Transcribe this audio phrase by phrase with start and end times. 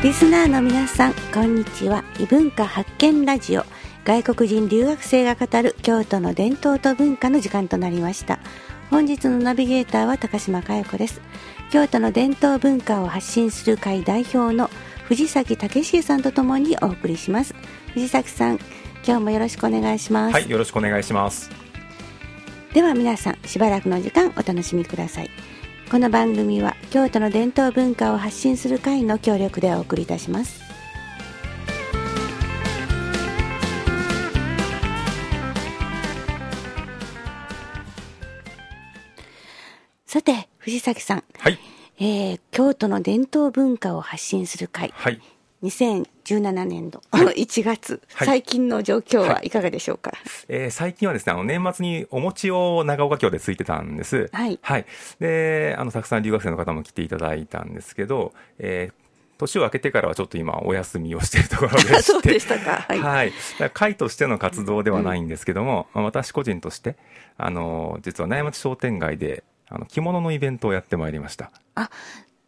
[0.00, 2.04] リスナーの皆さんこんにちは。
[2.20, 3.64] 異文化発見ラジオ。
[4.04, 8.38] 外国人留学生が語る京都の伝統と文化の時間となりました。
[8.90, 11.20] 本日のナビゲーターは高島佳代子です。
[11.72, 14.70] 京都の伝統文化を発信する会代表の
[15.02, 17.56] 藤崎武史さんとともにお送りします。
[17.92, 18.60] 藤崎さん
[19.04, 20.32] 今日もよろしくお願いします。
[20.32, 21.50] はいよろしくお願いします。
[22.72, 25.30] では皆さんしばらくの時間お楽しみください
[25.90, 30.60] この番組は京都の伝統文化を発信する会の協力でお送りいたします。
[40.04, 41.58] さて藤崎さん、はい。
[41.98, 45.18] えー、京都の伝統文化を発信する会、はい
[45.62, 48.26] 2017年度 の1月、はい。
[48.26, 50.12] 最近の状況はいかがでしょうか、
[50.48, 54.30] えー最近はですねあの年末にお餅を長岡京でついてたんです。
[54.32, 54.86] はい。
[55.18, 62.02] であのたくさん留学生の方も来ていただいたんですけど、えー年を明けてからはちょっと今お休みをしているところでして。
[62.02, 62.84] そうでしたか。
[62.88, 62.98] はい。
[63.00, 63.32] はい、
[63.72, 66.96] 会としての活動ではないんですけども、まあ私個人として
[67.36, 71.52] あの実は苗町商店街であの着物のイベントをやってまいりました。
[71.76, 71.88] あ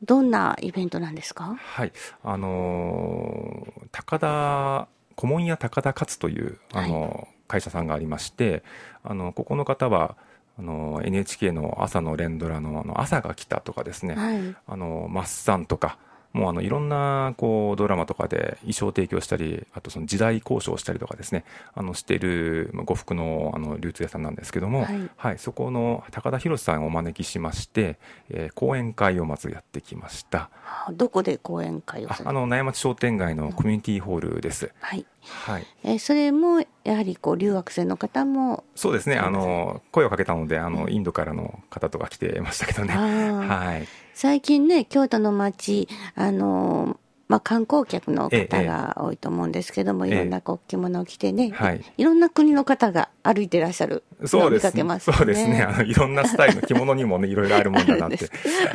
[0.02, 1.56] どんなイベントなんですか？
[1.58, 8.62] はい、あのー高田古門屋高田勝というあのー会社さんがありまして、
[9.02, 10.16] あのここの方は
[10.58, 14.56] あのー NHK の朝の連ドラのあの朝が来たとかですね、はい。
[14.66, 15.98] あのマッサンとか。
[16.32, 30.50] もうあのいろんなこうドラマとかで衣装提供したり、あとその時代交渉したりとかですね、あのしているまあ呉服のあの流通屋さんなんですけども、はいはい、そこの高田博さんをお招きしまして、えー講演会をまずやってきました。
[30.64, 34.72] あどこで講演会をああの苗町商店街のコミュニティホールです。
[34.80, 39.16] はいはい、えーそれもやはりこう留学生の方もそうですね。
[39.16, 42.94] あの声をかけたので、あのインドからの方とか来てましたけどね。
[42.94, 43.86] はい。
[44.20, 46.96] 最近ね京都の街あのー
[47.28, 50.12] まあ、観光客のええ方が多いと思うんですけども、ええ。
[50.12, 51.80] いろんなこう着物を着てね、はい。
[51.96, 54.98] いろんな国の方が歩いてらっしゃるそうですね。
[54.98, 55.62] そうですね。
[55.62, 58.28] あのいろんなスタイルの着物にもね、 いろいろあるもんだなって。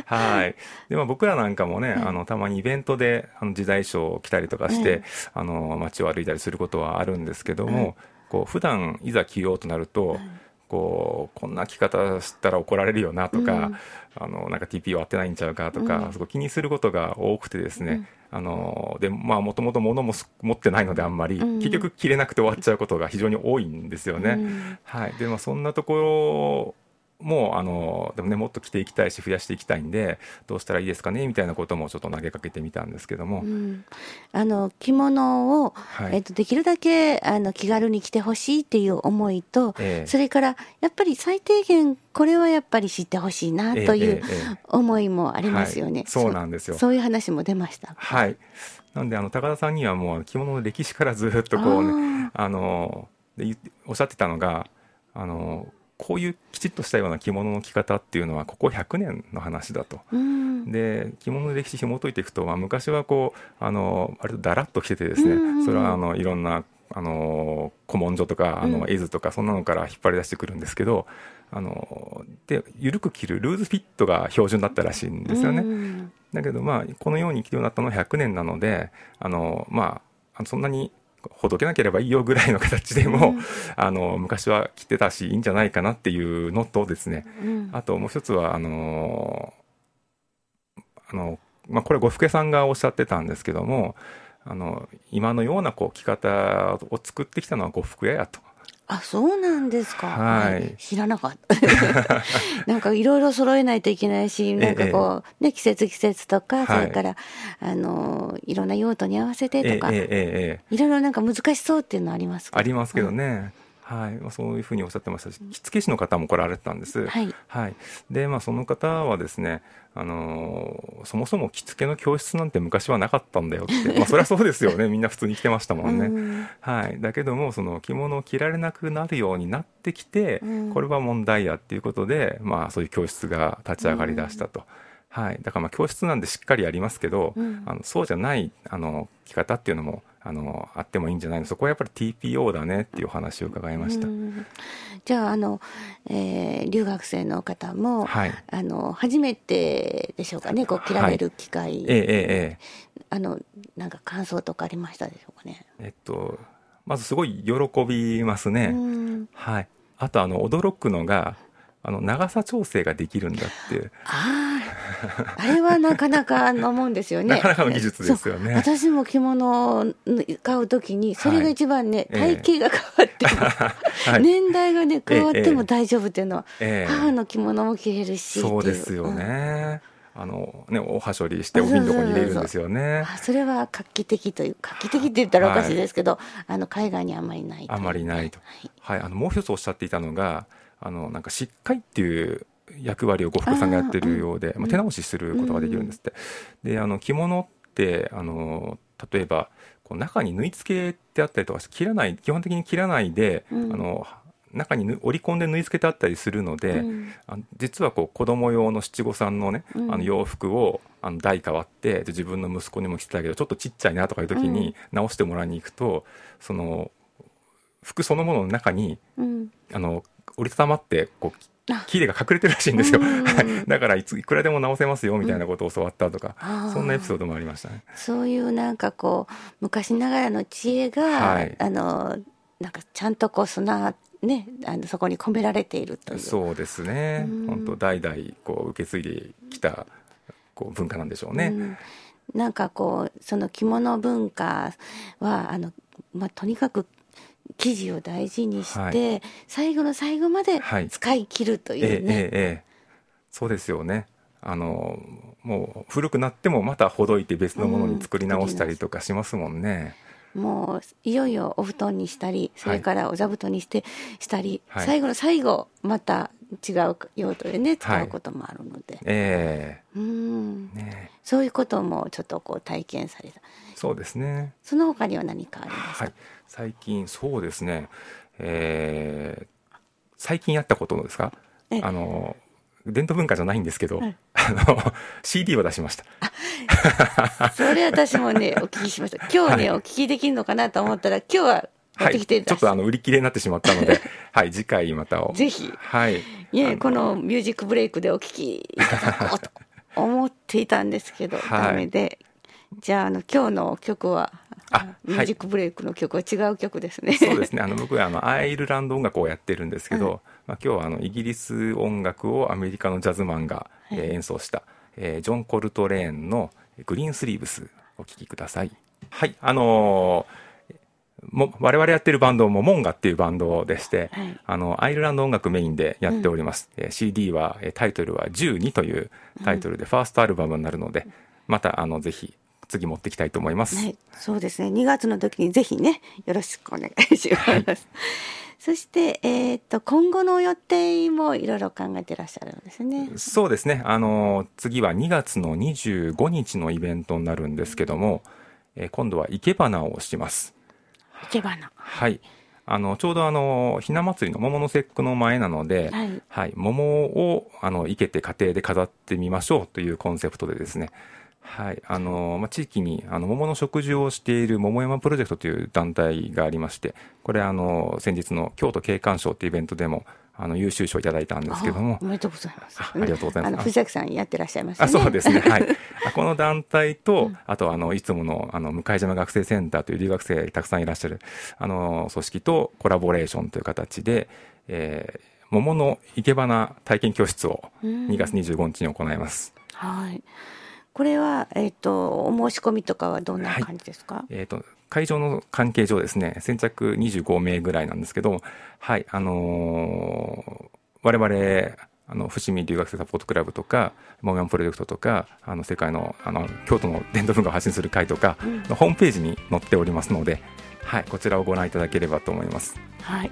[0.06, 0.56] はい。
[0.88, 5.02] で、まあ僕らなんかもね、あの、たまにイベントで、あの、時代衣装を着たりとかして、え
[5.34, 7.94] あの、街を歩いたりすることはあるんですけども、
[8.30, 10.18] こう、普段いざ着ようとなると、
[10.68, 13.76] こうこんな着方したら怒られるよなとか、うん。
[14.18, 16.12] あのなんか TP 割ってないんちゃうかとか、うん。
[16.12, 21.58] すごい気にすることが多くてですね、あのでまあもともと物もす持ってないのであんまり、うん。
[21.58, 24.30] 結局着れなくて終わっちゃうことが非常に多いんですよね。
[24.30, 24.78] うん。
[24.84, 26.85] はい、でまあそんなところ
[27.20, 33.84] もあのでもねもっと着ていきたいし増やしていきたいんでどうしたらいいですかねみたいなこともちょっと投げかけてみたんですけども、うん。
[34.32, 36.16] あの着物を、はい。
[36.16, 40.06] えっと、できるだけあの気軽に着てほしいっていう思いと、ええ。
[40.06, 44.22] それからやっぱり最低限これはやっぱり知ってほしいなというええええ。
[44.52, 46.00] え思いもありますよね。
[46.00, 46.06] はい。
[46.08, 46.74] そうなんですよ。
[46.74, 47.94] そそういう話も出ました。
[47.96, 48.36] はい。
[48.94, 53.08] なんで、あの、高田さんにはもう着物の歴史からずっとこうね、あの、
[53.86, 54.68] おっしゃってたのが、
[55.14, 55.66] あの、
[55.98, 60.00] こういうきちっとしたような着物の着方っていうのは、ここ100年の話だと。
[60.12, 71.06] うんで、着物の歴史紐解いていくと、まあ、昔はこう、あの、割とだらっと着ててですね、うんうんうんそれは、あの、いろんな、あの、古文書とか、あの、うん絵図とか、そんなのから引っ張り出してくるんですけど、
[71.50, 75.62] あの、で、緩く着るルーズフィットが標準だったらしいんですよね。
[75.62, 80.00] うんだけどまあこのように着るようになったのは100年なのであのま
[80.34, 80.92] あそんなに
[81.32, 83.40] ほどけなければいいよぐらいの形でも、うん。
[83.76, 87.26] あの昔は着てたしいいんじゃないかなっていうのとですね。
[87.42, 87.70] うん。
[87.72, 89.52] あともう一つはあの
[91.08, 91.38] あの、
[91.68, 93.94] まあ、これ呉服屋さんがおっしゃってたんですけども
[94.44, 98.40] あの今のようなこう着方を作ってきたのは呉服屋やと。
[98.88, 100.06] あ、そうなんですか。
[100.06, 102.22] はい知らなかった。
[102.70, 107.16] なんかいろいろ揃えないといけないし、なんかこう、ね、季節季節とか、はいそれから、
[107.60, 113.16] あの、いろんな用途に合わせてとか、いろいろなんか難しそうっていうのはありますありますけどね。
[113.16, 113.52] ね、
[113.86, 114.14] はい。
[114.16, 117.06] まあ、そういうふうにおっしゃってましたし着付け師の方も来られてたんです。
[117.06, 117.32] はい。
[117.46, 117.76] はい、
[118.10, 119.62] でまあその方はですね、
[119.94, 124.88] あのーそもそも着付けの教室なんて昔はなかったんだよって、 まあ、そりゃそうですよね。
[124.88, 126.06] みんな普通に着てましたもんね。
[126.06, 126.48] うん。
[126.60, 130.72] はい、だけどもその着物を着られなくなるようになってきて、うん。
[130.74, 134.64] これは問題やっていうことで、まあ、そういう教室が立ち上がりだしたと。
[135.10, 137.62] はい、だからまあ教室なんでしっかりやりますけど、うん。
[137.66, 141.46] あのそうじゃないあの着方っていうのもあのあってもいいんじゃないの？
[141.46, 144.06] そこはやっぱり TPO だねっていうお話を伺いました。
[144.08, 144.46] うん
[145.04, 145.60] じゃあ、あの、
[146.10, 152.58] えー留学生の方も、はいあの、初めてでしょうかね、こう、着られる機会、ええええええ
[153.10, 153.38] あの、
[153.76, 155.64] なんか感想とかありましたでしょうかね？
[155.78, 156.40] えっと、
[156.86, 158.70] まずすごい喜びますね。
[158.74, 159.68] うんはい。
[159.98, 161.36] あと、あの、驚くのが、
[161.84, 163.92] あの、長さ調整ができるんだっていう。
[164.06, 164.55] あ
[165.36, 167.36] あれはなかなかのもんですよね。
[167.36, 168.54] なかなかの技術ですよね。
[168.54, 169.94] 私も着物を
[170.42, 179.80] 買うときに、それが一番ね、はい、体型が変わっても、 はい、年代がね、変わっても大丈夫っていうのは、ええ、母の着物も着れるしそうですよね。
[180.16, 180.22] うん。
[180.22, 183.04] あのね、おはしょりしてお瓶どこに入れるんですよね。
[183.20, 190.46] それは画期的という画期的って言ったらおかしいですけど、はい、あの海外にあまりないあまりないと、はい、はい、あのもう一つおっしゃっていたのが
[190.80, 192.46] あのなんか疾患っていう
[192.80, 196.12] 役割を呉服さんがやってるようでまあ、手直しすることができるんですって、
[196.64, 198.78] うん、であの着物ってあの
[199.12, 199.50] 例えば
[199.84, 204.06] こう中に縫い付けてあったりとか切らない基本的に切らないで、うん、あの
[204.52, 216.04] 中に織り込んで縫い付けてあったりするので、うん、あ実はこう子供用の七五三のね、うん、あの洋服をあの代変わって自分の息子にも着てたけどちょっとちっちゃいなとかいう時に直してもらいに行くと、
[216.40, 216.90] その
[217.82, 218.98] 服そのものの中に、
[219.72, 220.02] あの
[220.36, 221.46] 折りたたまってこう
[221.86, 223.00] キレが隠れてるらしいんですよ、
[223.66, 226.36] だからいついくらでも直せますよみたいなことを教わったとか、
[226.66, 227.82] うん、そんなエピソードもありましたね。
[227.96, 232.18] そういうなんかこう昔ながらの知恵が、はい、あの
[232.60, 236.20] なんかちゃんとこう備ね、あのそこに込められているという。
[236.20, 239.86] そうですね、本当代々こう受け継いできた
[240.54, 241.52] こう文化なんでしょうね。
[241.52, 241.76] うん、
[242.34, 244.72] なんかこうその着物文化
[245.20, 245.72] はあの、
[246.14, 246.86] まあ、とにかく
[247.58, 250.60] 生地を大事にして、はい、最後の最後まで
[250.90, 251.88] 使い切るというね。
[251.88, 252.62] はい、ええええ、
[253.30, 254.06] そうですよね。
[254.42, 255.00] あの
[255.42, 259.96] もう古くなってもまたほどいて別のものに作り直したりとかしますもんね。
[260.00, 260.06] うん
[260.36, 263.84] もういよいよお布団にしたりそれからお座布団にして
[264.20, 266.30] したり、はい、最後の最後また
[266.66, 269.82] 違う用途でね使うこともあるので、はい、え。
[269.96, 270.72] ー、うん。
[270.74, 273.40] ね、そういうこともちょっとこう体験された。
[273.74, 274.54] そうですね。
[274.62, 276.14] その他には何かありますか、はい、
[276.46, 277.88] 最近そうですね。
[278.38, 279.76] えー、
[280.16, 281.32] 最近やったことですか？
[281.82, 282.36] あの
[282.86, 284.92] 伝統文化じゃないんですけど、はい、 あの
[285.24, 286.04] CD を出しました。
[287.54, 289.26] それ私もねお聞きしました。
[289.32, 294.00] 今日ね、はい、お聞きできるのかなと思ったら今日ははい、ちょっとあの売り切れになってしまったので、
[294.32, 295.32] はい、次回またを。
[295.34, 295.72] ぜひ。
[295.76, 296.20] はい。
[296.52, 299.50] いえ、このミュージックブレイクでお聞きいただこうと
[300.00, 302.18] 思っていたんですけど、はい、ダメで。
[302.80, 304.32] じゃあ、あの、今日の曲は、
[304.72, 307.12] あミュージックブレイクの曲は違う曲ですね。
[307.14, 307.62] そうですね。
[307.62, 314.62] あの、僕はあの、アイルランド音楽をやってるんですけど、まあ、今日はあのイギリス音楽をアメリカのジャズマンが、はい、えー、演奏した、
[314.96, 316.50] えー、ジョン・コルトレーンの
[316.86, 318.70] 「グリーンスリーブス」お聴きください。
[319.10, 320.45] はいあのー、
[321.30, 329.10] も我々やってるバンドもモンガっていうバンドでして、はい、あのアイルランド音楽メインでやっております、うん、CD はタイトルは「12」という
[329.44, 331.12] タイトルでファーストアルバムになるので、うん、
[331.48, 332.34] またあのぜひ
[332.68, 334.68] 次持っていきたいと思います、はい、そうですね。
[334.68, 337.64] 2月の時にぜひねよろしくお願いします、はい。
[338.58, 343.10] そして、えーと、今後の予定もいろいろ考えていらっしゃるんですね。
[343.16, 343.82] そうですね。
[343.84, 348.22] あの次は2月の25日のイベントになるんですけども、
[348.74, 350.55] えー、今度は生け花をします。
[351.24, 351.70] 生け花。
[351.74, 352.20] はい。
[352.68, 360.90] あのちょうどあのひな祭りの桃の節句の前なので、はい、はい、桃をあの生けて家庭で飾ってみましょうというコンセプトでですね、
[361.46, 370.04] はい、あの、まあ、地域に、あの、桃の植樹をしている桃山プロジェクトという団体がありまして、これ、あの、先日の京都景観賞っていうイベントでも、
[370.38, 371.98] あの優秀賞いただいたんですけども。
[372.00, 372.80] おめでとうございます。
[372.80, 373.52] ありがとうございます。
[373.54, 375.40] あの藤崎さんやってらっしゃいます、ね、あ、そうですね。
[375.40, 375.66] はい。
[376.14, 381.20] この団体と、うん、あとあのいつものあの向島学生センターという留学生たくさんいらっしゃる
[381.58, 384.28] あの組織とコラボレーションという形で、
[384.68, 385.20] えー、
[385.50, 389.54] 桃の生け花体験教室を2月25日に行います。
[389.72, 390.22] はい。
[390.96, 398.40] これは、えっ、ー、と、お申し込みとかはどんな感じですか、はい、えっ、ー、と、会場の関係上ですね、先着25名ぐらいなんですけど、
[398.78, 400.68] はい、あのー、
[401.02, 401.76] 我々、
[402.08, 410.40] あの、伏見留学生サポートクラブとか、モーガンプロジェクトとか、あの、世界の、あの、京都の伝統文化を発信する会とか、うん、ホームページに載っておりますので、
[410.86, 412.76] はい、こちらをご覧いただければと思います。
[413.02, 413.30] はい。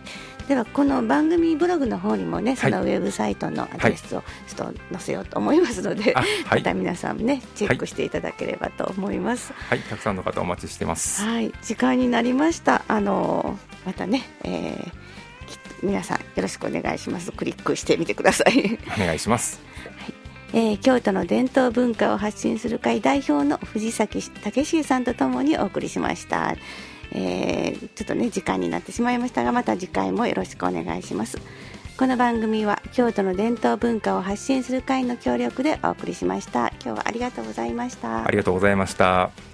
[0.49, 9.55] ではこの番組ブログの方にもねそのウェブサイトのアドレスをちょっと載せようと思いますので、はい、また皆さんねチェックしていただければと思います。
[9.55, 11.23] はい、たくさんの方お待ちしてます。
[11.23, 12.85] はい、時間になりました。
[12.89, 14.93] あのまたね、えー、
[15.83, 17.33] 皆さんよろしくお願いします。
[17.33, 18.79] クリックしてみてください。
[18.97, 19.61] お願いします。
[19.99, 20.15] はい
[20.53, 26.55] えー、京都の伝統文化を発信する会代表の藤崎武史さんとともにお送りしました。
[27.13, 31.39] えー、ちょっとね時間になってしまいましたがまた次回もよろしくお願いします。
[31.97, 36.73] この番組は京都の伝統文化を発信する会の協力でお送りしました。
[36.85, 38.27] 今日はありがとうございました。
[38.27, 39.54] ありがとうございました。